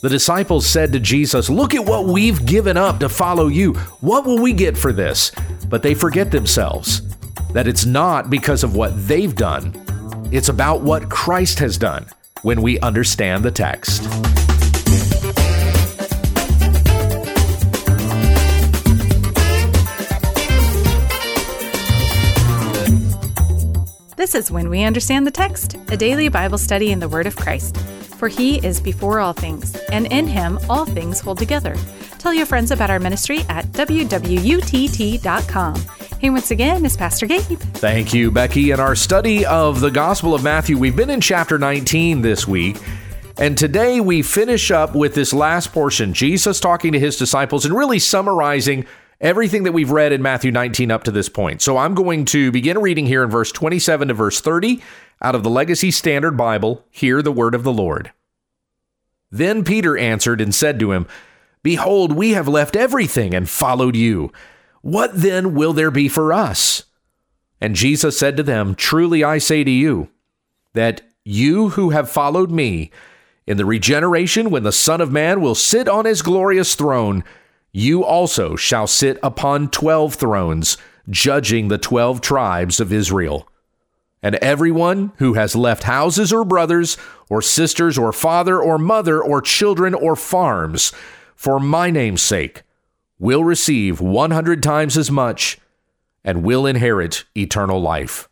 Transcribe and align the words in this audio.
The 0.00 0.08
disciples 0.08 0.64
said 0.64 0.92
to 0.92 1.00
Jesus, 1.00 1.50
Look 1.50 1.74
at 1.74 1.84
what 1.84 2.06
we've 2.06 2.46
given 2.46 2.76
up 2.76 3.00
to 3.00 3.08
follow 3.08 3.48
you. 3.48 3.72
What 4.00 4.24
will 4.24 4.40
we 4.40 4.52
get 4.52 4.76
for 4.76 4.92
this? 4.92 5.32
But 5.68 5.82
they 5.82 5.92
forget 5.92 6.30
themselves 6.30 7.02
that 7.52 7.66
it's 7.66 7.84
not 7.84 8.30
because 8.30 8.62
of 8.62 8.76
what 8.76 8.92
they've 9.08 9.34
done, 9.34 9.74
it's 10.30 10.50
about 10.50 10.82
what 10.82 11.10
Christ 11.10 11.58
has 11.58 11.76
done 11.76 12.06
when 12.42 12.62
we 12.62 12.78
understand 12.78 13.44
the 13.44 13.50
text. 13.50 14.04
This 24.16 24.36
is 24.36 24.50
When 24.52 24.68
We 24.68 24.84
Understand 24.84 25.26
the 25.26 25.32
Text, 25.32 25.76
a 25.88 25.96
daily 25.96 26.28
Bible 26.28 26.58
study 26.58 26.92
in 26.92 27.00
the 27.00 27.08
Word 27.08 27.26
of 27.26 27.34
Christ. 27.34 27.76
For 28.18 28.28
He 28.28 28.58
is 28.66 28.80
before 28.80 29.20
all 29.20 29.32
things, 29.32 29.76
and 29.92 30.12
in 30.12 30.26
Him 30.26 30.58
all 30.68 30.84
things 30.84 31.20
hold 31.20 31.38
together. 31.38 31.76
Tell 32.18 32.34
your 32.34 32.46
friends 32.46 32.72
about 32.72 32.90
our 32.90 32.98
ministry 32.98 33.42
at 33.48 33.64
wwutt.com. 33.66 35.74
Hey, 36.18 36.30
once 36.30 36.50
again, 36.50 36.84
it's 36.84 36.96
Pastor 36.96 37.26
Gabe. 37.26 37.60
Thank 37.74 38.12
you, 38.12 38.32
Becky. 38.32 38.72
In 38.72 38.80
our 38.80 38.96
study 38.96 39.46
of 39.46 39.78
the 39.78 39.92
Gospel 39.92 40.34
of 40.34 40.42
Matthew, 40.42 40.76
we've 40.76 40.96
been 40.96 41.10
in 41.10 41.20
chapter 41.20 41.60
19 41.60 42.20
this 42.20 42.48
week. 42.48 42.78
And 43.38 43.56
today 43.56 44.00
we 44.00 44.22
finish 44.22 44.72
up 44.72 44.96
with 44.96 45.14
this 45.14 45.32
last 45.32 45.72
portion 45.72 46.12
Jesus 46.12 46.58
talking 46.58 46.90
to 46.90 46.98
his 46.98 47.16
disciples 47.16 47.64
and 47.64 47.72
really 47.72 48.00
summarizing 48.00 48.84
everything 49.20 49.64
that 49.64 49.72
we've 49.72 49.90
read 49.90 50.12
in 50.12 50.22
Matthew 50.22 50.50
19 50.50 50.90
up 50.90 51.04
to 51.04 51.10
this 51.10 51.28
point. 51.28 51.62
So 51.62 51.76
I'm 51.76 51.94
going 51.94 52.24
to 52.26 52.52
begin 52.52 52.78
reading 52.78 53.06
here 53.06 53.22
in 53.22 53.30
verse 53.30 53.52
27 53.52 54.08
to 54.08 54.14
verse 54.14 54.40
30 54.40 54.82
out 55.20 55.34
of 55.34 55.42
the 55.42 55.50
Legacy 55.50 55.90
Standard 55.90 56.36
Bible. 56.36 56.84
Hear 56.90 57.22
the 57.22 57.32
word 57.32 57.54
of 57.54 57.64
the 57.64 57.72
Lord. 57.72 58.12
Then 59.30 59.64
Peter 59.64 59.96
answered 59.96 60.40
and 60.40 60.54
said 60.54 60.78
to 60.80 60.92
him, 60.92 61.06
Behold, 61.62 62.12
we 62.12 62.30
have 62.30 62.48
left 62.48 62.76
everything 62.76 63.34
and 63.34 63.48
followed 63.48 63.96
you. 63.96 64.32
What 64.80 65.10
then 65.14 65.54
will 65.54 65.72
there 65.72 65.90
be 65.90 66.08
for 66.08 66.32
us? 66.32 66.84
And 67.60 67.74
Jesus 67.74 68.18
said 68.18 68.36
to 68.36 68.42
them, 68.42 68.74
Truly 68.74 69.24
I 69.24 69.38
say 69.38 69.64
to 69.64 69.70
you, 69.70 70.08
that 70.74 71.02
you 71.24 71.70
who 71.70 71.90
have 71.90 72.10
followed 72.10 72.50
me, 72.50 72.90
in 73.46 73.56
the 73.56 73.64
regeneration 73.64 74.50
when 74.50 74.62
the 74.62 74.72
Son 74.72 75.00
of 75.00 75.10
Man 75.10 75.40
will 75.40 75.54
sit 75.54 75.88
on 75.88 76.04
his 76.04 76.20
glorious 76.20 76.74
throne, 76.74 77.24
you 77.72 78.04
also 78.04 78.56
shall 78.56 78.86
sit 78.86 79.18
upon 79.22 79.70
twelve 79.70 80.14
thrones, 80.14 80.76
judging 81.08 81.68
the 81.68 81.78
twelve 81.78 82.20
tribes 82.20 82.80
of 82.80 82.92
Israel. 82.92 83.48
And 84.22 84.34
everyone 84.36 85.12
who 85.18 85.34
has 85.34 85.54
left 85.54 85.84
houses 85.84 86.32
or 86.32 86.44
brothers, 86.44 86.96
or 87.30 87.40
sisters, 87.40 87.96
or 87.96 88.12
father, 88.12 88.60
or 88.60 88.78
mother, 88.78 89.22
or 89.22 89.40
children, 89.40 89.94
or 89.94 90.16
farms, 90.16 90.92
for 91.36 91.60
my 91.60 91.90
name's 91.90 92.22
sake, 92.22 92.64
will 93.18 93.44
receive 93.44 94.00
100 94.00 94.62
times 94.62 94.96
as 94.96 95.10
much 95.10 95.58
and 96.24 96.42
will 96.42 96.66
inherit 96.66 97.24
eternal 97.36 97.80
life. 97.80 98.28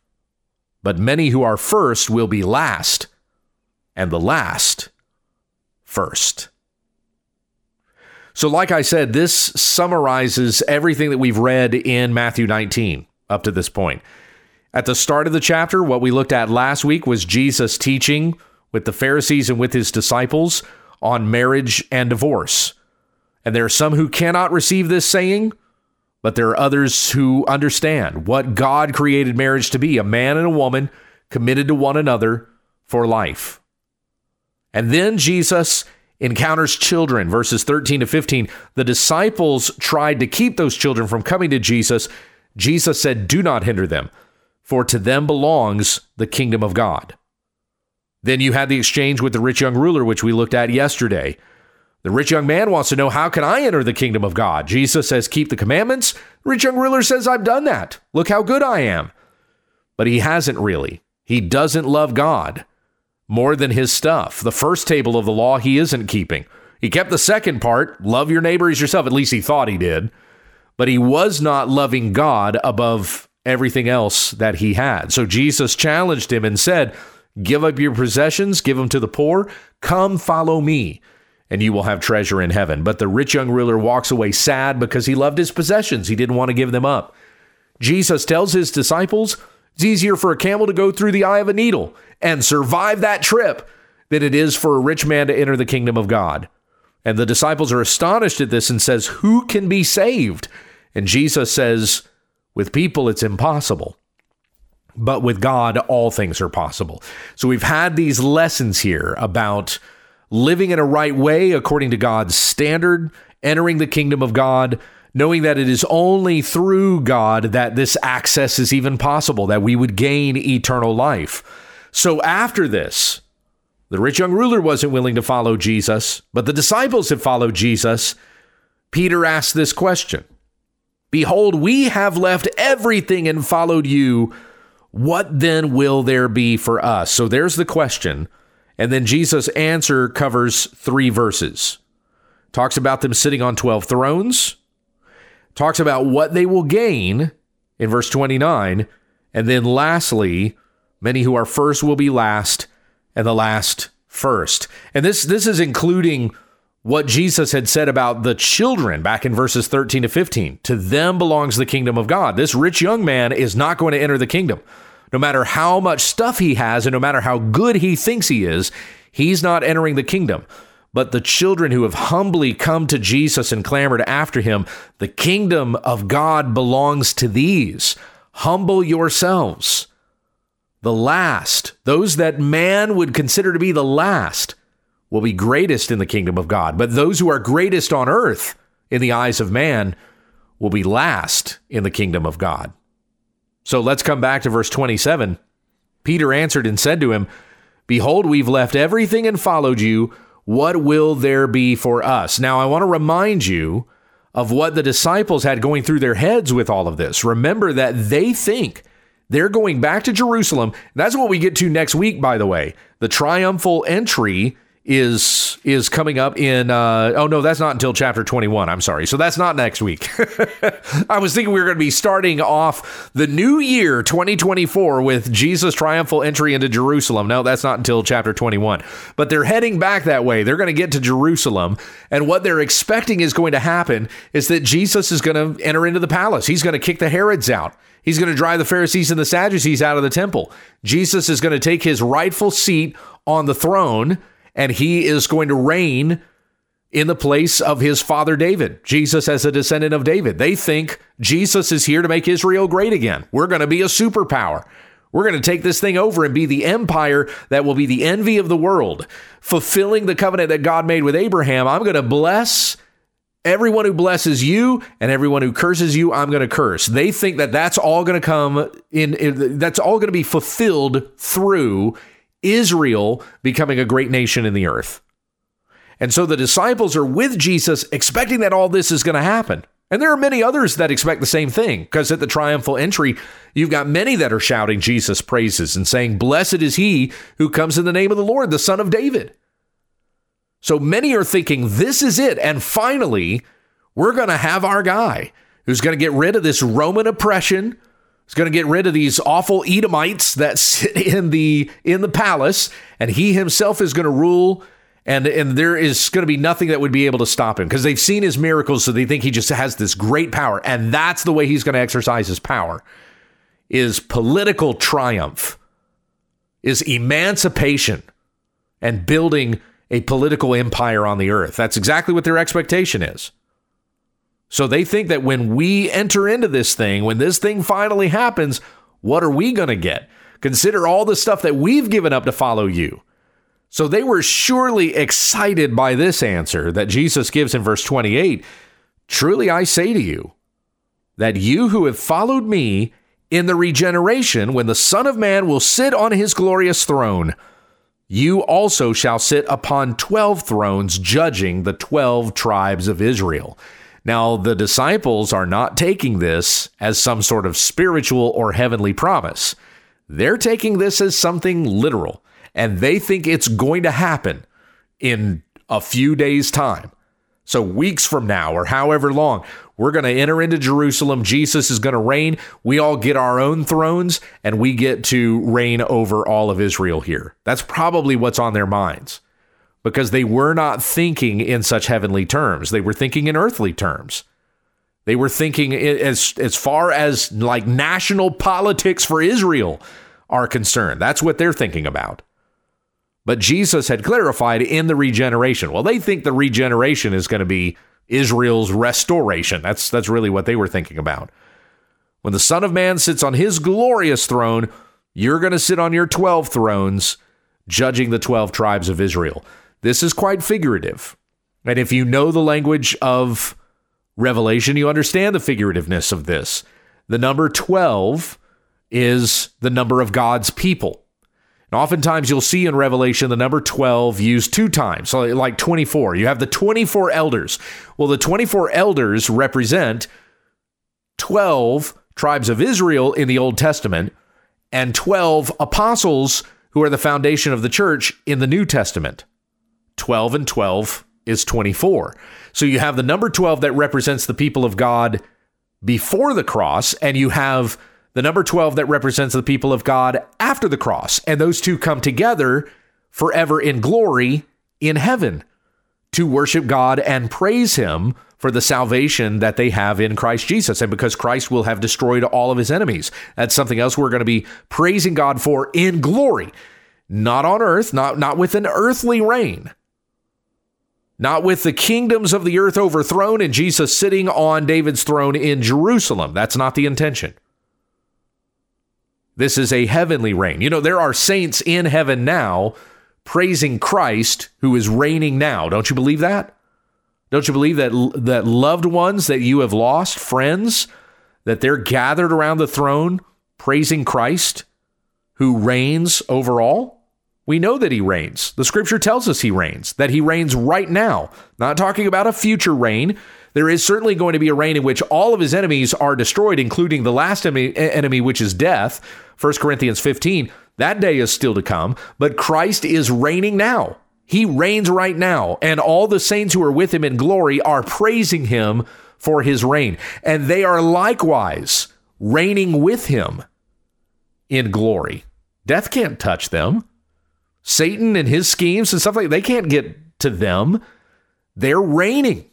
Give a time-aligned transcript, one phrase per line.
[0.83, 3.07] But many who are first will be last,
[3.95, 4.91] and the last
[5.84, 6.48] first.
[8.37, 13.51] So, like I said, this summarizes everything that we've read in Matthew 19 up to
[13.51, 14.03] this point.
[14.75, 18.39] At the start of the chapter, what we looked at last week was Jesus teaching
[18.73, 20.62] with the Pharisees and with his disciples
[21.01, 22.75] on marriage and divorce.
[23.42, 25.55] And there are some who cannot receive this saying,
[26.20, 30.47] but there are others who understand what God created marriage to be a man and
[30.47, 30.91] a woman
[31.30, 32.51] committed to one another
[32.85, 33.63] for life.
[34.74, 35.86] And then Jesus
[36.21, 38.49] encounters children, verses 13 to 15.
[38.75, 42.09] The disciples tried to keep those children from coming to Jesus.
[42.57, 44.11] Jesus said, Do not hinder them,
[44.63, 47.17] for to them belongs the kingdom of God.
[48.23, 51.37] Then you had the exchange with the rich young ruler, which we looked at yesterday.
[52.03, 54.67] The rich young man wants to know, How can I enter the kingdom of God?
[54.67, 56.13] Jesus says, Keep the commandments.
[56.13, 57.98] The rich young ruler says, I've done that.
[58.13, 59.13] Look how good I am.
[59.97, 61.03] But he hasn't really.
[61.25, 62.65] He doesn't love God
[63.29, 64.41] more than his stuff.
[64.41, 66.47] The first table of the law he isn't keeping.
[66.81, 69.07] He kept the second part, love your neighbor as yourself.
[69.07, 70.11] At least he thought he did.
[70.77, 75.13] But he was not loving God above everything else that he had.
[75.13, 76.95] So Jesus challenged him and said,
[77.42, 79.51] Give up your possessions, give them to the poor,
[79.81, 81.03] come follow me
[81.51, 82.83] and you will have treasure in heaven.
[82.83, 86.09] But the rich young ruler walks away sad because he loved his possessions.
[86.09, 87.15] He didn't want to give them up.
[87.81, 89.36] Jesus tells his disciples
[89.77, 93.03] it's easier for a camel to go through the eye of a needle and survive
[93.03, 93.69] that trip
[94.09, 96.48] than it is for a rich man to enter the kingdom of God.
[97.05, 100.48] And the disciples are astonished at this and says, "Who can be saved?"
[100.95, 102.03] And Jesus says,
[102.55, 103.98] "With people it's impossible."
[104.97, 107.03] But with God, all things are possible.
[107.35, 109.79] So we've had these lessons here about
[110.31, 113.11] living in a right way according to God's standard,
[113.42, 114.81] entering the kingdom of God,
[115.17, 119.75] knowing that it is only through God that this access is even possible, that we
[119.75, 121.43] would gain eternal life.
[121.91, 123.23] So after this,
[123.89, 128.15] the rich young ruler wasn't willing to follow Jesus, but the disciples have followed Jesus.
[128.91, 130.23] Peter asked this question
[131.11, 134.35] Behold, we have left everything and followed you.
[134.91, 137.11] What then will there be for us?
[137.11, 138.29] So there's the question.
[138.77, 141.79] And then Jesus' answer covers three verses.
[142.53, 144.56] Talks about them sitting on 12 thrones,
[145.56, 147.32] talks about what they will gain
[147.81, 148.87] in verse 29,
[149.34, 150.56] and then lastly,
[151.00, 152.69] many who are first will be last,
[153.17, 154.69] and the last first.
[154.94, 156.32] And this this is including
[156.82, 160.61] what Jesus had said about the children back in verses 13 to 15.
[160.62, 162.37] To them belongs the kingdom of God.
[162.37, 164.61] This rich young man is not going to enter the kingdom
[165.12, 168.44] no matter how much stuff he has and no matter how good he thinks he
[168.44, 168.73] is,
[169.11, 170.44] he's not entering the kingdom.
[170.97, 174.65] But the children who have humbly come to Jesus and clamored after him,
[174.97, 177.97] the kingdom of God belongs to these.
[178.33, 179.89] Humble yourselves.
[180.81, 184.55] The last, those that man would consider to be the last,
[185.11, 186.79] will be greatest in the kingdom of God.
[186.79, 188.59] But those who are greatest on earth
[188.91, 189.97] in the eyes of man
[190.59, 192.73] will be last in the kingdom of God.
[193.65, 195.39] So let's come back to verse 27.
[196.05, 197.29] Peter answered and said to him,
[197.87, 200.15] Behold, we've left everything and followed you.
[200.47, 202.41] What will there be for us?
[202.41, 203.87] Now, I want to remind you
[204.33, 207.25] of what the disciples had going through their heads with all of this.
[207.25, 208.85] Remember that they think
[209.29, 210.73] they're going back to Jerusalem.
[210.95, 212.75] That's what we get to next week, by the way.
[213.01, 218.23] The triumphal entry is is coming up in uh, oh no that's not until chapter
[218.23, 219.05] 21 i'm sorry.
[219.06, 220.09] So that's not next week.
[221.11, 225.33] I was thinking we were going to be starting off the new year 2024 with
[225.33, 227.27] jesus triumphal entry into jerusalem.
[227.27, 228.83] No that's not until chapter 21
[229.17, 230.44] but they're heading back that way.
[230.44, 231.79] They're going to get to jerusalem
[232.11, 235.85] and what they're expecting is going to happen is that jesus is going to enter
[235.87, 236.47] into the palace.
[236.47, 237.75] He's going to kick the herods out.
[238.05, 240.53] He's going to drive the Pharisees and the Sadducees out of the temple.
[240.85, 242.94] Jesus is going to take his rightful seat
[243.27, 244.19] on the throne
[244.56, 246.20] and he is going to reign
[246.91, 250.38] in the place of his father David, Jesus as a descendant of David.
[250.38, 253.29] They think Jesus is here to make Israel great again.
[253.31, 254.64] We're going to be a superpower.
[255.12, 258.05] We're going to take this thing over and be the empire that will be the
[258.05, 259.06] envy of the world,
[259.41, 261.69] fulfilling the covenant that God made with Abraham.
[261.69, 262.76] I'm going to bless
[263.44, 266.87] everyone who blesses you and everyone who curses you, I'm going to curse.
[266.87, 270.25] They think that that's all going to come in, in that's all going to be
[270.25, 271.97] fulfilled through
[272.55, 275.01] Israel becoming a great nation in the earth.
[275.99, 279.65] And so the disciples are with Jesus, expecting that all this is going to happen.
[279.91, 283.17] And there are many others that expect the same thing, because at the triumphal entry,
[283.55, 287.79] you've got many that are shouting Jesus' praises and saying, Blessed is he who comes
[287.79, 289.35] in the name of the Lord, the Son of David.
[290.61, 292.39] So many are thinking, This is it.
[292.39, 293.43] And finally,
[293.95, 295.33] we're going to have our guy
[295.67, 297.79] who's going to get rid of this Roman oppression,
[298.26, 302.08] He's going to get rid of these awful Edomites that sit in the in the
[302.08, 302.70] palace,
[303.00, 304.62] and he himself is going to rule.
[305.05, 307.69] And and there is going to be nothing that would be able to stop him
[307.69, 310.93] because they've seen his miracles, so they think he just has this great power, and
[310.93, 312.82] that's the way he's going to exercise his power.
[313.69, 315.58] Is political triumph,
[316.62, 318.02] is emancipation,
[318.81, 321.55] and building a political empire on the earth.
[321.56, 323.31] That's exactly what their expectation is.
[324.49, 328.61] So they think that when we enter into this thing, when this thing finally happens,
[329.01, 330.09] what are we going to get?
[330.41, 333.03] Consider all the stuff that we've given up to follow you.
[333.69, 338.45] So they were surely excited by this answer that Jesus gives in verse 28
[339.09, 340.33] Truly I say to you,
[341.17, 342.93] that you who have followed me
[343.31, 347.35] in the regeneration, when the Son of Man will sit on his glorious throne,
[348.09, 353.59] you also shall sit upon 12 thrones, judging the 12 tribes of Israel.
[354.06, 359.56] Now, the disciples are not taking this as some sort of spiritual or heavenly promise.
[360.08, 362.23] They're taking this as something literal,
[362.55, 364.47] and they think it's going to happen
[365.00, 366.93] in a few days' time.
[367.44, 369.44] So, weeks from now, or however long,
[369.76, 371.25] we're going to enter into Jerusalem.
[371.25, 372.38] Jesus is going to reign.
[372.62, 377.00] We all get our own thrones, and we get to reign over all of Israel
[377.00, 377.35] here.
[377.43, 379.20] That's probably what's on their minds
[379.87, 382.71] because they were not thinking in such heavenly terms.
[382.71, 384.25] They were thinking in earthly terms.
[385.05, 389.81] They were thinking as as far as like national politics for Israel
[390.29, 391.00] are concerned.
[391.00, 392.23] That's what they're thinking about.
[393.25, 395.71] But Jesus had clarified in the regeneration.
[395.71, 397.77] Well, they think the regeneration is going to be
[398.09, 399.62] Israel's restoration.
[399.62, 401.31] That's that's really what they were thinking about.
[402.23, 404.69] When the Son of Man sits on his glorious throne,
[405.15, 407.19] you're going to sit on your 12 thrones
[407.69, 409.44] judging the 12 tribes of Israel.
[409.82, 411.17] This is quite figurative.
[411.64, 413.56] And if you know the language of
[414.16, 416.64] Revelation, you understand the figurativeness of this.
[417.09, 418.38] The number 12
[418.90, 421.04] is the number of God's people.
[421.71, 426.14] And oftentimes you'll see in Revelation the number 12 used two times, so like 24.
[426.14, 427.59] You have the 24 elders.
[427.97, 430.06] Well, the 24 elders represent
[431.18, 434.12] 12 tribes of Israel in the Old Testament
[434.71, 439.25] and 12 apostles who are the foundation of the church in the New Testament.
[439.97, 442.17] 12 and 12 is 24.
[442.53, 445.21] So you have the number 12 that represents the people of God
[445.85, 447.79] before the cross, and you have
[448.15, 451.21] the number 12 that represents the people of God after the cross.
[451.26, 452.71] And those two come together
[453.11, 454.45] forever in glory
[454.81, 455.45] in heaven
[456.12, 460.83] to worship God and praise Him for the salvation that they have in Christ Jesus.
[460.83, 463.11] And because Christ will have destroyed all of his enemies.
[463.37, 466.53] That's something else we're going to be praising God for in glory,
[467.09, 469.73] not on earth, not, not with an earthly reign,
[471.18, 475.62] not with the kingdoms of the earth overthrown and Jesus sitting on David's throne in
[475.62, 476.35] Jerusalem.
[476.35, 477.35] That's not the intention.
[479.37, 480.61] This is a heavenly reign.
[480.61, 482.75] You know, there are saints in heaven now
[483.25, 485.68] praising Christ who is reigning now.
[485.68, 486.56] Don't you believe that?
[487.30, 490.87] Don't you believe that that loved ones that you have lost, friends,
[491.44, 493.20] that they're gathered around the throne
[493.58, 494.64] praising Christ
[495.35, 496.96] who reigns over all?
[497.47, 498.53] We know that he reigns.
[498.53, 501.31] The scripture tells us he reigns, that he reigns right now.
[501.59, 503.17] Not talking about a future reign.
[503.53, 506.17] There is certainly going to be a reign in which all of his enemies are
[506.17, 509.00] destroyed, including the last enemy, which is death.
[509.41, 510.50] 1 Corinthians 15.
[510.79, 513.97] That day is still to come, but Christ is reigning now.
[514.26, 517.83] He reigns right now, and all the saints who are with him in glory are
[517.83, 518.85] praising him
[519.19, 519.97] for his reign.
[520.25, 521.88] And they are likewise
[522.19, 523.45] reigning with him
[524.49, 525.25] in glory.
[525.65, 526.85] Death can't touch them.
[527.68, 530.80] Satan and his schemes and stuff like they can't get to them.
[531.56, 532.49] They're reigning,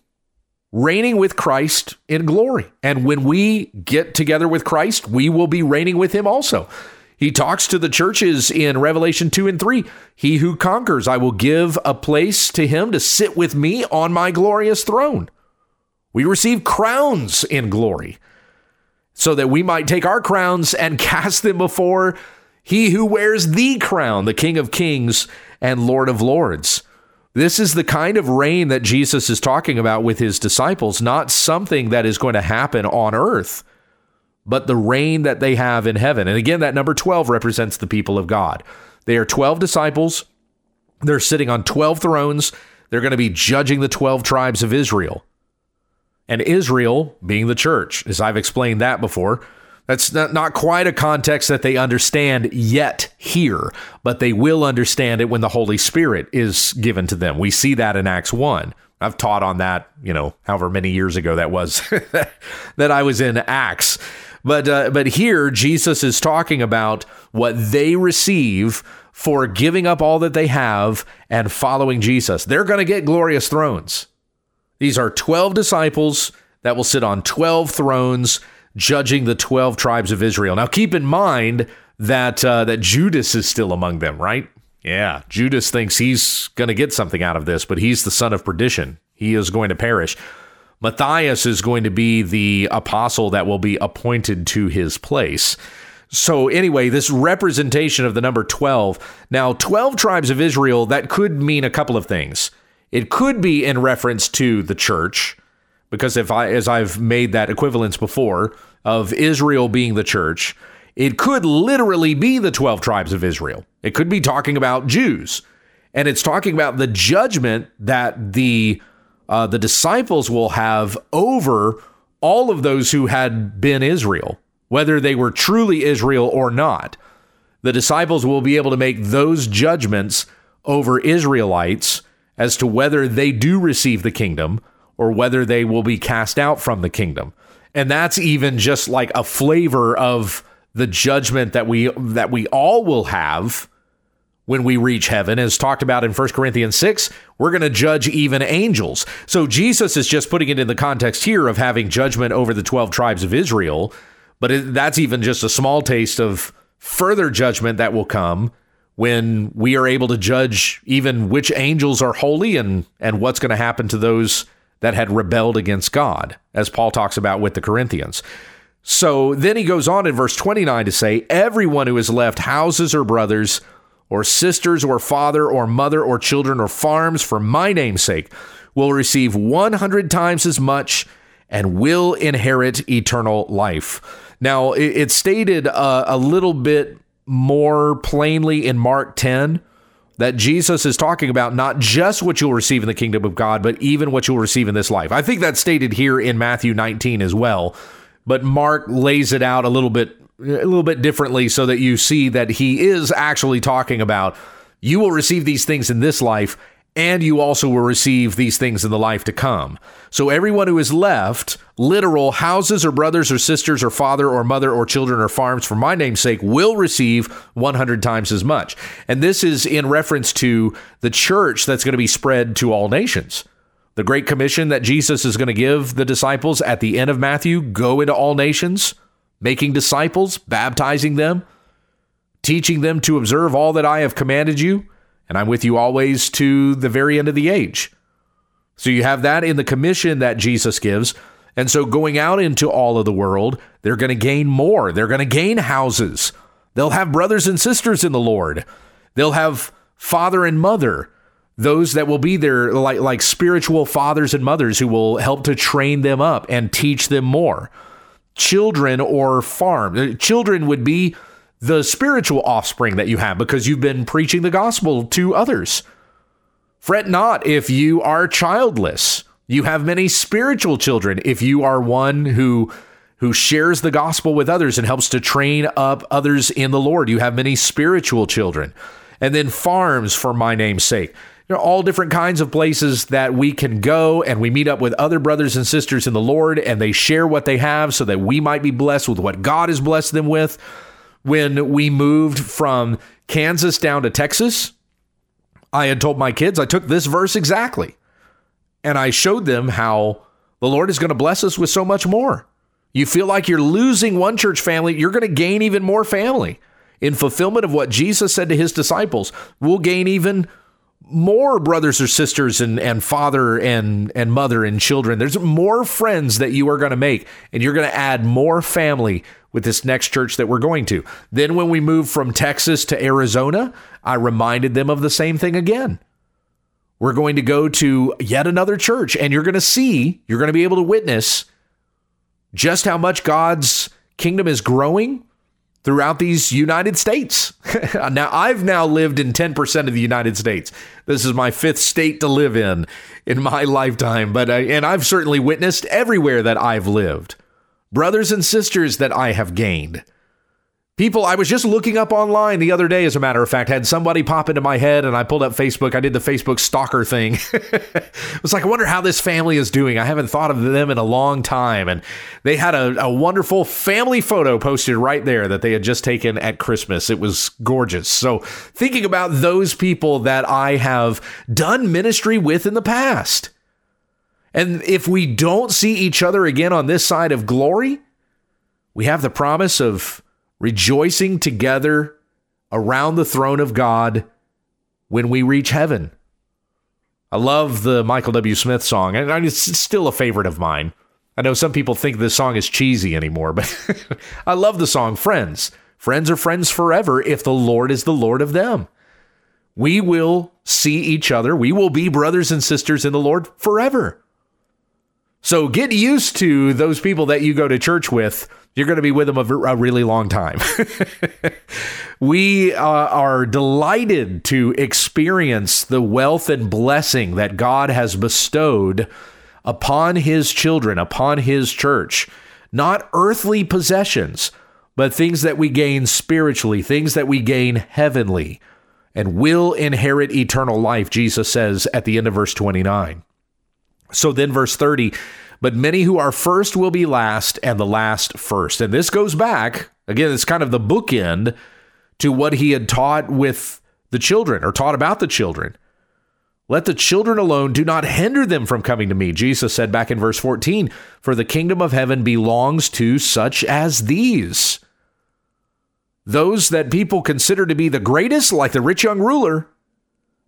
[0.72, 2.72] reigning with Christ in glory.
[2.82, 6.68] And when we get together with Christ, we will be reigning with him also.
[7.16, 9.84] He talks to the churches in Revelation 2 and 3.
[10.16, 14.12] He who conquers, I will give a place to him to sit with me on
[14.14, 15.30] my glorious throne.
[16.12, 18.18] We receive crowns in glory
[19.14, 22.18] so that we might take our crowns and cast them before
[22.64, 25.28] he who wears the crown, the King of Kings
[25.62, 26.84] and Lord of Lords.
[27.34, 31.32] This is the kind of reign that Jesus is talking about with his disciples, not
[31.32, 33.64] something that is going to happen on earth,
[34.46, 36.28] but the reign that they have in heaven.
[36.28, 38.64] And again, that number 12 represents the people of God.
[39.06, 40.26] They are 12 disciples.
[41.02, 42.52] They're sitting on 12 thrones.
[42.90, 45.26] They're going to be judging the 12 tribes of Israel.
[46.30, 49.46] And Israel being the church, as I've explained that before,
[49.88, 55.22] that's not, not quite a context that they understand yet here, but they will understand
[55.22, 57.38] it when the Holy Spirit is given to them.
[57.38, 58.74] We see that in Acts 1.
[59.02, 61.82] I've taught on that, you know, however many years ago that was
[62.78, 63.98] that I was in Acts.
[64.46, 70.20] But uh, but here Jesus is talking about what they receive for giving up all
[70.20, 72.46] that they have and following Jesus.
[72.46, 74.08] They're going to get glorious thrones.
[74.80, 76.32] These are 12 disciples
[76.64, 78.40] that will sit on 12 thrones
[78.76, 80.56] judging the 12 tribes of Israel.
[80.56, 81.68] Now, keep in mind
[82.00, 84.50] that uh, that Judas is still among them, right?
[84.84, 88.34] Yeah, Judas thinks he's going to get something out of this, but he's the son
[88.34, 89.00] of perdition.
[89.14, 90.18] He is going to perish.
[90.82, 95.56] Matthias is going to be the apostle that will be appointed to his place.
[96.10, 99.26] So, anyway, this representation of the number 12.
[99.32, 102.52] Now, 12 tribes of Israel, that could mean a couple of things.
[102.92, 105.38] It could be in reference to the church,
[105.94, 110.56] because if I as I've made that equivalence before of Israel being the church,
[110.96, 113.64] it could literally be the 12 tribes of Israel.
[113.84, 115.44] It could be talking about Jews.
[115.94, 118.82] And it's talking about the judgment that the
[119.30, 121.80] uh, the disciples will have over
[122.22, 126.98] all of those who had been Israel, whether they were truly Israel or not.
[127.62, 130.26] The disciples will be able to make those judgments
[130.66, 132.02] over Israelites
[132.36, 134.60] as to whether they do receive the kingdom
[134.98, 137.34] or whether they will be cast out from the kingdom.
[137.76, 142.84] And that's even just like a flavor of the judgment that we that we all
[142.84, 143.70] will have
[144.46, 148.08] when we reach heaven as talked about in 1 Corinthians 6 we're going to judge
[148.08, 152.34] even angels so Jesus is just putting it in the context here of having judgment
[152.34, 153.94] over the 12 tribes of Israel
[154.40, 158.52] but it, that's even just a small taste of further judgment that will come
[158.96, 163.52] when we are able to judge even which angels are holy and and what's going
[163.52, 164.46] to happen to those
[164.84, 168.22] that had rebelled against God, as Paul talks about with the Corinthians.
[168.82, 172.94] So then he goes on in verse 29 to say, Everyone who has left houses
[172.94, 173.62] or brothers,
[174.10, 178.30] or sisters, or father, or mother, or children, or farms for my name's sake
[178.76, 181.08] will receive 100 times as much
[181.50, 184.36] and will inherit eternal life.
[184.42, 189.62] Now, it's stated uh, a little bit more plainly in Mark 10
[190.18, 193.64] that Jesus is talking about not just what you'll receive in the kingdom of God,
[193.64, 195.12] but even what you'll receive in this life.
[195.12, 197.76] I think that's stated here in Matthew 19 as well,
[198.26, 201.96] but Mark lays it out a little bit a little bit differently so that you
[201.96, 204.36] see that he is actually talking about
[204.82, 206.58] you will receive these things in this life
[206.96, 209.80] and you also will receive these things in the life to come.
[210.12, 214.72] So everyone who is left, literal houses or brothers or sisters or father or mother
[214.72, 218.76] or children or farms for my name's sake, will receive 100 times as much.
[219.08, 222.90] And this is in reference to the church that's going to be spread to all
[222.90, 223.44] nations.
[223.96, 227.20] The great commission that Jesus is going to give the disciples at the end of
[227.20, 228.94] Matthew go into all nations,
[229.42, 231.44] making disciples, baptizing them,
[232.44, 234.86] teaching them to observe all that I have commanded you
[235.30, 237.92] and I'm with you always to the very end of the age.
[238.76, 241.14] So you have that in the commission that Jesus gives.
[241.56, 244.92] And so going out into all of the world, they're going to gain more.
[244.92, 246.34] They're going to gain houses.
[246.74, 248.66] They'll have brothers and sisters in the Lord.
[249.16, 251.10] They'll have father and mother,
[251.56, 255.56] those that will be there like, like spiritual fathers and mothers who will help to
[255.56, 257.70] train them up and teach them more.
[258.36, 259.96] Children or farm.
[259.96, 261.16] Uh, children would be
[261.64, 265.82] the spiritual offspring that you have because you've been preaching the gospel to others.
[266.78, 269.24] Fret not if you are childless.
[269.48, 272.70] You have many spiritual children if you are one who
[273.18, 277.08] who shares the gospel with others and helps to train up others in the Lord.
[277.08, 278.74] You have many spiritual children.
[279.22, 281.16] And then farms for my name's sake.
[281.48, 284.82] There are all different kinds of places that we can go and we meet up
[284.82, 288.04] with other brothers and sisters in the Lord and they share what they have so
[288.04, 290.58] that we might be blessed with what God has blessed them with.
[291.24, 294.74] When we moved from Kansas down to Texas,
[295.72, 297.96] I had told my kids, I took this verse exactly
[298.84, 300.22] and I showed them how
[300.60, 302.46] the Lord is going to bless us with so much more.
[302.94, 306.60] You feel like you're losing one church family, you're going to gain even more family.
[307.02, 310.48] In fulfillment of what Jesus said to his disciples, we'll gain even
[311.10, 315.20] more brothers or sisters and, and father and, and mother and children.
[315.20, 318.62] There's more friends that you are going to make, and you're going to add more
[318.62, 321.04] family with this next church that we're going to.
[321.32, 325.56] Then, when we moved from Texas to Arizona, I reminded them of the same thing
[325.56, 326.00] again.
[327.00, 330.48] We're going to go to yet another church, and you're going to see, you're going
[330.48, 331.46] to be able to witness
[332.54, 335.24] just how much God's kingdom is growing
[335.84, 337.54] throughout these United States.
[338.12, 340.72] now, I've now lived in 10% of the United States.
[341.06, 342.88] This is my fifth state to live in
[343.26, 347.36] in my lifetime, but I, and I've certainly witnessed everywhere that I've lived.
[347.92, 350.04] Brothers and sisters that I have gained.
[350.96, 353.68] People, I was just looking up online the other day, as a matter of fact,
[353.68, 355.96] had somebody pop into my head and I pulled up Facebook.
[355.96, 357.40] I did the Facebook stalker thing.
[357.54, 359.98] it was like, I wonder how this family is doing.
[359.98, 361.90] I haven't thought of them in a long time.
[361.90, 362.04] And
[362.44, 366.38] they had a, a wonderful family photo posted right there that they had just taken
[366.38, 367.10] at Christmas.
[367.10, 368.08] It was gorgeous.
[368.08, 371.22] So, thinking about those people that I have
[371.52, 373.50] done ministry with in the past.
[374.54, 378.00] And if we don't see each other again on this side of glory,
[378.94, 380.23] we have the promise of
[380.64, 382.16] rejoicing together
[382.72, 384.24] around the throne of God
[385.10, 386.10] when we reach heaven.
[387.34, 388.56] I love the Michael W.
[388.56, 390.94] Smith song, and it's still a favorite of mine.
[391.38, 393.78] I know some people think this song is cheesy anymore, but
[394.48, 395.70] I love the song Friends.
[395.98, 398.88] Friends are friends forever if the Lord is the Lord of them.
[399.76, 401.58] We will see each other.
[401.58, 404.23] We will be brothers and sisters in the Lord forever.
[405.44, 409.04] So get used to those people that you go to church with you're going to
[409.04, 410.60] be with them a, a really long time.
[412.20, 419.08] we uh, are delighted to experience the wealth and blessing that God has bestowed
[419.64, 422.28] upon his children, upon his church.
[422.72, 424.52] Not earthly possessions,
[424.96, 428.60] but things that we gain spiritually, things that we gain heavenly,
[429.14, 433.22] and will inherit eternal life, Jesus says at the end of verse 29.
[434.14, 435.14] So then, verse 30
[435.64, 438.82] but many who are first will be last, and the last first.
[438.82, 441.56] And this goes back, again, it's kind of the bookend
[442.20, 445.78] to what he had taught with the children or taught about the children.
[446.68, 449.32] Let the children alone, do not hinder them from coming to me.
[449.32, 450.90] Jesus said back in verse 14,
[451.22, 454.82] For the kingdom of heaven belongs to such as these.
[456.26, 459.70] Those that people consider to be the greatest, like the rich young ruler,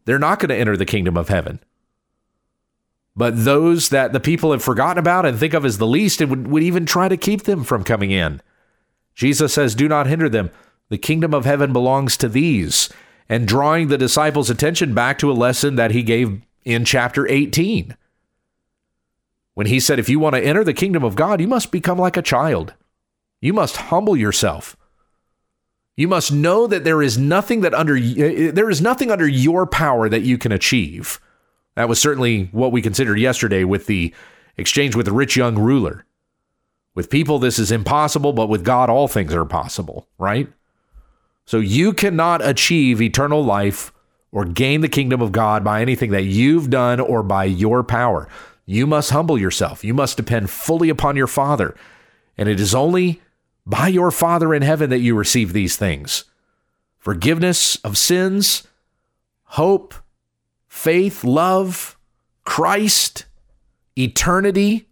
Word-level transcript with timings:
they're 0.04 0.20
not 0.20 0.40
going 0.40 0.50
to 0.50 0.58
enter 0.58 0.76
the 0.76 0.86
kingdom 0.86 1.16
of 1.16 1.30
heaven. 1.30 1.62
But 3.16 3.46
those 3.46 3.90
that 3.90 4.12
the 4.12 4.20
people 4.20 4.52
have 4.52 4.64
forgotten 4.64 4.98
about 4.98 5.26
and 5.26 5.40
think 5.40 5.54
of 5.54 5.66
as 5.66 5.78
the 5.78 5.88
least 5.88 6.20
and 6.20 6.30
would, 6.30 6.48
would 6.48 6.64
even 6.64 6.86
try 6.86 7.08
to 7.08 7.16
keep 7.16 7.44
them 7.44 7.64
from 7.64 7.84
coming 7.84 8.12
in. 8.12 8.42
Jesus 9.14 9.54
says, 9.54 9.74
Do 9.74 9.88
not 9.88 10.08
hinder 10.08 10.28
them. 10.28 10.52
The 10.90 10.98
kingdom 10.98 11.34
of 11.34 11.46
heaven 11.46 11.72
belongs 11.72 12.18
to 12.18 12.28
these. 12.28 12.90
And 13.28 13.48
drawing 13.48 13.88
the 13.88 13.98
disciples' 13.98 14.50
attention 14.50 14.94
back 14.94 15.18
to 15.20 15.32
a 15.32 15.34
lesson 15.34 15.76
that 15.76 15.92
he 15.92 16.04
gave 16.04 16.42
in 16.64 16.86
chapter 16.86 17.28
18. 17.28 17.96
When 19.54 19.68
he 19.68 19.80
said, 19.80 19.98
If 19.98 20.10
you 20.10 20.20
want 20.20 20.36
to 20.36 20.44
enter 20.44 20.64
the 20.64 20.74
kingdom 20.74 21.04
of 21.04 21.16
God, 21.16 21.40
you 21.40 21.48
must 21.48 21.72
become 21.72 21.98
like 21.98 22.18
a 22.18 22.22
child. 22.22 22.74
You 23.42 23.54
must 23.54 23.78
humble 23.78 24.18
yourself. 24.18 24.76
You 25.96 26.10
must 26.10 26.32
know 26.32 26.68
that 26.68 26.84
there 26.84 27.02
is 27.02 27.18
nothing 27.18 27.62
that 27.62 27.74
under 27.74 27.96
eh, 27.96 28.02
eh, 28.18 28.52
there 28.52 28.70
is 28.70 28.82
nothing 28.82 29.10
under 29.10 29.28
your 29.28 29.66
power 29.66 30.10
that 30.10 30.24
you 30.24 30.38
can 30.38 30.52
achieve. 30.52 31.22
That 31.76 31.90
was 31.90 32.00
certainly 32.00 32.50
what 32.52 32.72
we 32.72 32.82
considered 32.82 33.20
yesterday 33.20 33.64
with 33.64 33.86
the 33.86 34.14
exchange 34.58 34.96
with 34.96 35.06
the 35.06 35.12
rich 35.12 35.36
young 35.36 35.58
ruler. 35.58 36.06
With 36.94 37.10
people, 37.10 37.40
this 37.40 37.60
is 37.60 37.72
impossible, 37.72 38.32
but 38.32 38.48
with 38.48 38.64
God, 38.64 38.90
all 38.90 39.08
things 39.08 39.34
are 39.34 39.46
possible, 39.46 40.08
right? 40.18 40.48
So 41.46 41.58
you 41.58 41.94
cannot 41.94 42.46
achieve 42.46 43.02
eternal 43.02 43.44
life 43.44 43.92
or 44.32 44.46
gain 44.46 44.82
the 44.82 44.90
kingdom 44.90 45.22
of 45.22 45.32
God 45.32 45.64
by 45.64 45.82
anything 45.82 46.12
that 46.12 46.24
you've 46.24 46.70
done 46.70 47.00
or 47.00 47.22
by 47.22 47.44
your 47.44 47.84
power. 47.84 48.28
You 48.66 48.88
must 48.88 49.12
humble 49.12 49.38
yourself. 49.38 49.84
You 49.84 49.94
must 49.94 50.18
depend 50.18 50.50
fully 50.50 50.90
upon 50.90 51.16
your 51.16 51.28
Father. 51.28 51.76
And 52.38 52.50
it 52.50 52.60
is 52.60 52.74
only 52.74 53.22
by 53.66 53.90
your 53.90 54.12
Father 54.12 54.54
in 54.54 54.62
heaven 54.62 54.90
that 54.90 55.00
you 55.00 55.16
receive 55.16 55.54
these 55.54 55.76
things 55.76 56.26
forgiveness 56.98 57.76
of 57.84 57.98
sins, 57.98 58.68
hope, 59.44 59.94
faith, 60.76 61.24
love, 61.24 61.98
Christ, 62.44 63.26
eternity. 63.98 64.88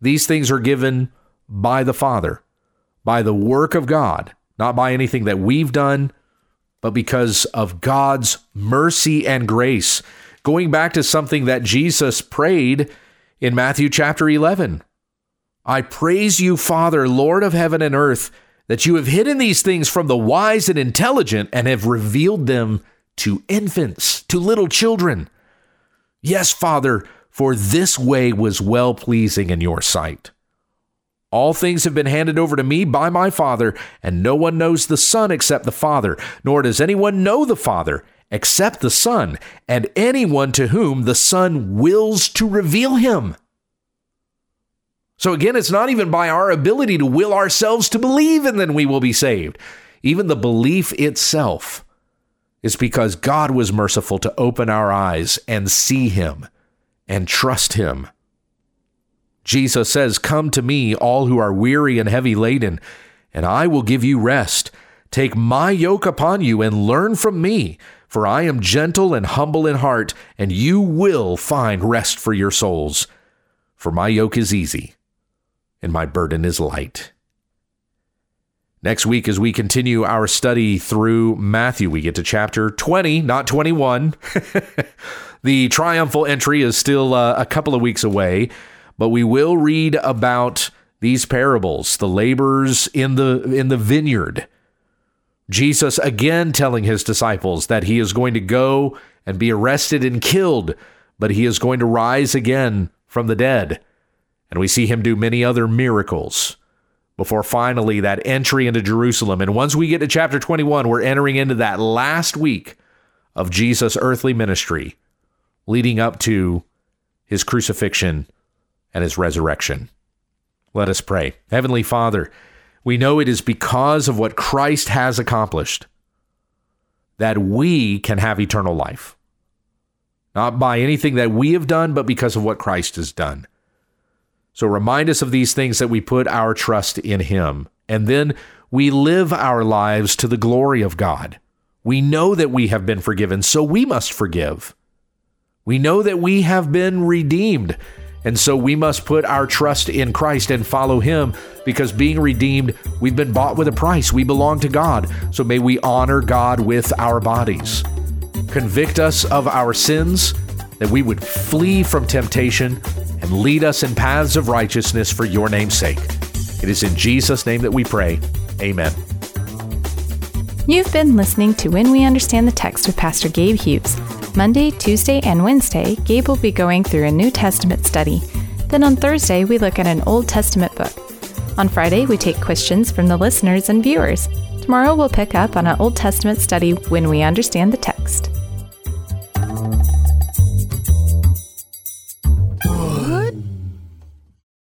These 0.00 0.26
things 0.26 0.50
are 0.50 0.58
given 0.58 1.12
by 1.46 1.84
the 1.84 1.92
Father, 1.92 2.42
by 3.04 3.20
the 3.22 3.34
work 3.34 3.74
of 3.74 3.86
God, 3.86 4.34
not 4.58 4.74
by 4.74 4.92
anything 4.92 5.24
that 5.24 5.38
we've 5.38 5.72
done, 5.72 6.10
but 6.80 6.92
because 6.92 7.44
of 7.46 7.82
God's 7.82 8.38
mercy 8.54 9.26
and 9.26 9.46
grace. 9.46 10.02
Going 10.42 10.70
back 10.70 10.94
to 10.94 11.02
something 11.04 11.44
that 11.44 11.62
Jesus 11.62 12.22
prayed 12.22 12.90
in 13.40 13.54
Matthew 13.54 13.90
chapter 13.90 14.28
11 14.28 14.82
I 15.64 15.82
praise 15.82 16.40
you, 16.40 16.56
Father, 16.56 17.06
Lord 17.06 17.44
of 17.44 17.52
heaven 17.52 17.82
and 17.82 17.94
earth, 17.94 18.32
that 18.66 18.84
you 18.84 18.96
have 18.96 19.06
hidden 19.06 19.38
these 19.38 19.62
things 19.62 19.88
from 19.88 20.08
the 20.08 20.16
wise 20.16 20.68
and 20.68 20.78
intelligent 20.78 21.50
and 21.52 21.68
have 21.68 21.86
revealed 21.86 22.48
them 22.48 22.82
to 23.16 23.42
infants, 23.48 24.22
to 24.24 24.38
little 24.38 24.68
children. 24.68 25.28
Yes, 26.20 26.52
Father, 26.52 27.04
for 27.30 27.54
this 27.54 27.98
way 27.98 28.32
was 28.32 28.60
well 28.60 28.94
pleasing 28.94 29.50
in 29.50 29.60
your 29.60 29.82
sight. 29.82 30.30
All 31.30 31.54
things 31.54 31.84
have 31.84 31.94
been 31.94 32.06
handed 32.06 32.38
over 32.38 32.56
to 32.56 32.62
me 32.62 32.84
by 32.84 33.08
my 33.08 33.30
Father, 33.30 33.74
and 34.02 34.22
no 34.22 34.36
one 34.36 34.58
knows 34.58 34.86
the 34.86 34.98
Son 34.98 35.30
except 35.30 35.64
the 35.64 35.72
Father, 35.72 36.18
nor 36.44 36.60
does 36.60 36.80
anyone 36.80 37.24
know 37.24 37.44
the 37.44 37.56
Father 37.56 38.04
except 38.30 38.80
the 38.80 38.90
Son, 38.90 39.38
and 39.66 39.88
anyone 39.96 40.52
to 40.52 40.68
whom 40.68 41.02
the 41.02 41.14
Son 41.14 41.76
wills 41.76 42.28
to 42.28 42.48
reveal 42.48 42.96
him. 42.96 43.36
So 45.16 45.32
again, 45.32 45.54
it's 45.54 45.70
not 45.70 45.88
even 45.88 46.10
by 46.10 46.28
our 46.28 46.50
ability 46.50 46.98
to 46.98 47.06
will 47.06 47.32
ourselves 47.32 47.88
to 47.90 47.98
believe 47.98 48.44
and 48.44 48.58
then 48.58 48.74
we 48.74 48.84
will 48.84 49.00
be 49.00 49.12
saved. 49.12 49.56
Even 50.02 50.26
the 50.26 50.34
belief 50.34 50.92
itself 50.94 51.84
is 52.62 52.76
because 52.76 53.16
God 53.16 53.50
was 53.50 53.72
merciful 53.72 54.18
to 54.18 54.34
open 54.38 54.68
our 54.68 54.92
eyes 54.92 55.38
and 55.48 55.70
see 55.70 56.08
him 56.08 56.46
and 57.08 57.26
trust 57.26 57.74
him. 57.74 58.08
Jesus 59.44 59.90
says, 59.90 60.18
Come 60.18 60.50
to 60.50 60.62
me, 60.62 60.94
all 60.94 61.26
who 61.26 61.38
are 61.38 61.52
weary 61.52 61.98
and 61.98 62.08
heavy 62.08 62.34
laden, 62.34 62.80
and 63.34 63.44
I 63.44 63.66
will 63.66 63.82
give 63.82 64.04
you 64.04 64.20
rest. 64.20 64.70
Take 65.10 65.34
my 65.34 65.70
yoke 65.70 66.06
upon 66.06 66.40
you 66.40 66.62
and 66.62 66.86
learn 66.86 67.16
from 67.16 67.42
me, 67.42 67.78
for 68.06 68.26
I 68.26 68.42
am 68.42 68.60
gentle 68.60 69.14
and 69.14 69.26
humble 69.26 69.66
in 69.66 69.76
heart, 69.76 70.14
and 70.38 70.52
you 70.52 70.80
will 70.80 71.36
find 71.36 71.84
rest 71.84 72.18
for 72.18 72.32
your 72.32 72.50
souls. 72.50 73.06
For 73.74 73.90
my 73.90 74.08
yoke 74.08 74.36
is 74.36 74.54
easy 74.54 74.94
and 75.82 75.92
my 75.92 76.06
burden 76.06 76.44
is 76.44 76.60
light. 76.60 77.11
Next 78.84 79.06
week, 79.06 79.28
as 79.28 79.38
we 79.38 79.52
continue 79.52 80.02
our 80.02 80.26
study 80.26 80.76
through 80.76 81.36
Matthew, 81.36 81.88
we 81.88 82.00
get 82.00 82.16
to 82.16 82.22
chapter 82.24 82.68
20, 82.68 83.22
not 83.22 83.46
21. 83.46 84.14
the 85.44 85.68
triumphal 85.68 86.26
entry 86.26 86.62
is 86.62 86.76
still 86.76 87.14
uh, 87.14 87.34
a 87.34 87.46
couple 87.46 87.76
of 87.76 87.80
weeks 87.80 88.02
away, 88.02 88.48
but 88.98 89.10
we 89.10 89.22
will 89.22 89.56
read 89.56 89.94
about 90.02 90.70
these 90.98 91.26
parables, 91.26 91.96
the 91.98 92.08
laborers 92.08 92.88
in 92.88 93.14
the 93.14 93.42
in 93.54 93.68
the 93.68 93.76
vineyard. 93.76 94.48
Jesus 95.48 95.98
again 95.98 96.50
telling 96.50 96.82
his 96.82 97.04
disciples 97.04 97.68
that 97.68 97.84
he 97.84 98.00
is 98.00 98.12
going 98.12 98.34
to 98.34 98.40
go 98.40 98.98
and 99.24 99.38
be 99.38 99.52
arrested 99.52 100.04
and 100.04 100.20
killed, 100.20 100.74
but 101.20 101.30
he 101.30 101.44
is 101.44 101.60
going 101.60 101.78
to 101.78 101.86
rise 101.86 102.34
again 102.34 102.90
from 103.06 103.28
the 103.28 103.36
dead. 103.36 103.80
And 104.50 104.58
we 104.58 104.66
see 104.66 104.86
him 104.88 105.02
do 105.02 105.14
many 105.14 105.44
other 105.44 105.68
miracles 105.68 106.56
before 107.22 107.44
finally 107.44 108.00
that 108.00 108.20
entry 108.26 108.66
into 108.66 108.82
Jerusalem. 108.82 109.40
And 109.40 109.54
once 109.54 109.76
we 109.76 109.86
get 109.86 110.00
to 110.00 110.08
chapter 110.08 110.40
21, 110.40 110.88
we're 110.88 111.02
entering 111.02 111.36
into 111.36 111.54
that 111.54 111.78
last 111.78 112.36
week 112.36 112.74
of 113.36 113.48
Jesus' 113.48 113.96
earthly 114.00 114.34
ministry, 114.34 114.96
leading 115.68 116.00
up 116.00 116.18
to 116.18 116.64
his 117.24 117.44
crucifixion 117.44 118.26
and 118.92 119.04
his 119.04 119.16
resurrection. 119.16 119.88
Let 120.74 120.88
us 120.88 121.00
pray. 121.00 121.34
Heavenly 121.48 121.84
Father, 121.84 122.32
we 122.82 122.96
know 122.96 123.20
it 123.20 123.28
is 123.28 123.40
because 123.40 124.08
of 124.08 124.18
what 124.18 124.34
Christ 124.34 124.88
has 124.88 125.20
accomplished 125.20 125.86
that 127.18 127.38
we 127.38 128.00
can 128.00 128.18
have 128.18 128.40
eternal 128.40 128.74
life. 128.74 129.16
Not 130.34 130.58
by 130.58 130.80
anything 130.80 131.14
that 131.14 131.30
we 131.30 131.52
have 131.52 131.68
done, 131.68 131.94
but 131.94 132.04
because 132.04 132.34
of 132.34 132.42
what 132.42 132.58
Christ 132.58 132.96
has 132.96 133.12
done. 133.12 133.46
So 134.52 134.66
remind 134.66 135.08
us 135.08 135.22
of 135.22 135.30
these 135.30 135.54
things 135.54 135.78
that 135.78 135.88
we 135.88 136.00
put 136.00 136.26
our 136.28 136.52
trust 136.54 136.98
in 136.98 137.20
Him. 137.20 137.68
And 137.88 138.06
then 138.06 138.34
we 138.70 138.90
live 138.90 139.32
our 139.32 139.64
lives 139.64 140.14
to 140.16 140.28
the 140.28 140.36
glory 140.36 140.82
of 140.82 140.96
God. 140.96 141.38
We 141.84 142.00
know 142.00 142.34
that 142.34 142.50
we 142.50 142.68
have 142.68 142.86
been 142.86 143.00
forgiven, 143.00 143.42
so 143.42 143.62
we 143.62 143.84
must 143.84 144.12
forgive. 144.12 144.74
We 145.64 145.78
know 145.78 146.02
that 146.02 146.18
we 146.18 146.42
have 146.42 146.70
been 146.70 147.04
redeemed, 147.04 147.76
and 148.24 148.38
so 148.38 148.56
we 148.56 148.76
must 148.76 149.04
put 149.04 149.24
our 149.24 149.46
trust 149.46 149.88
in 149.88 150.12
Christ 150.12 150.50
and 150.50 150.66
follow 150.66 151.00
Him 151.00 151.34
because 151.64 151.92
being 151.92 152.20
redeemed, 152.20 152.76
we've 153.00 153.16
been 153.16 153.32
bought 153.32 153.56
with 153.56 153.68
a 153.68 153.72
price. 153.72 154.12
We 154.12 154.24
belong 154.24 154.60
to 154.60 154.68
God. 154.68 155.08
So 155.34 155.44
may 155.44 155.58
we 155.58 155.78
honor 155.80 156.20
God 156.20 156.60
with 156.60 156.92
our 156.98 157.20
bodies. 157.20 157.82
Convict 158.48 158.98
us 158.98 159.24
of 159.24 159.48
our 159.48 159.72
sins, 159.72 160.34
that 160.78 160.90
we 160.90 161.02
would 161.02 161.22
flee 161.22 161.82
from 161.82 162.06
temptation 162.06 162.80
and 163.32 163.40
lead 163.40 163.64
us 163.64 163.82
in 163.82 163.94
paths 163.94 164.36
of 164.36 164.48
righteousness 164.48 165.10
for 165.10 165.24
your 165.24 165.48
name's 165.48 165.74
sake. 165.74 165.98
It 166.62 166.68
is 166.68 166.82
in 166.82 166.94
Jesus' 166.94 167.46
name 167.46 167.62
that 167.62 167.70
we 167.70 167.82
pray. 167.82 168.20
Amen. 168.60 168.92
You've 170.68 170.92
been 170.92 171.16
listening 171.16 171.54
to 171.54 171.70
When 171.70 171.90
We 171.90 172.04
Understand 172.04 172.46
the 172.46 172.52
Text 172.52 172.86
with 172.86 172.96
Pastor 172.96 173.28
Gabe 173.28 173.56
Hughes. 173.56 173.96
Monday, 174.36 174.70
Tuesday, 174.70 175.20
and 175.20 175.42
Wednesday, 175.42 175.96
Gabe 176.04 176.28
will 176.28 176.36
be 176.36 176.52
going 176.52 176.84
through 176.84 177.06
a 177.06 177.10
New 177.10 177.30
Testament 177.30 177.86
study. 177.86 178.20
Then 178.68 178.84
on 178.84 178.96
Thursday, 178.96 179.44
we 179.44 179.58
look 179.58 179.78
at 179.78 179.86
an 179.86 180.02
Old 180.06 180.28
Testament 180.28 180.74
book. 180.76 180.92
On 181.58 181.68
Friday, 181.68 182.06
we 182.06 182.16
take 182.16 182.40
questions 182.40 182.92
from 182.92 183.06
the 183.06 183.16
listeners 183.16 183.68
and 183.70 183.82
viewers. 183.82 184.28
Tomorrow, 184.60 184.94
we'll 184.94 185.08
pick 185.08 185.34
up 185.34 185.56
on 185.56 185.66
an 185.66 185.76
Old 185.80 185.96
Testament 185.96 186.38
study 186.38 186.72
when 186.72 187.08
we 187.08 187.22
understand 187.22 187.72
the 187.72 187.78
text. 187.78 188.21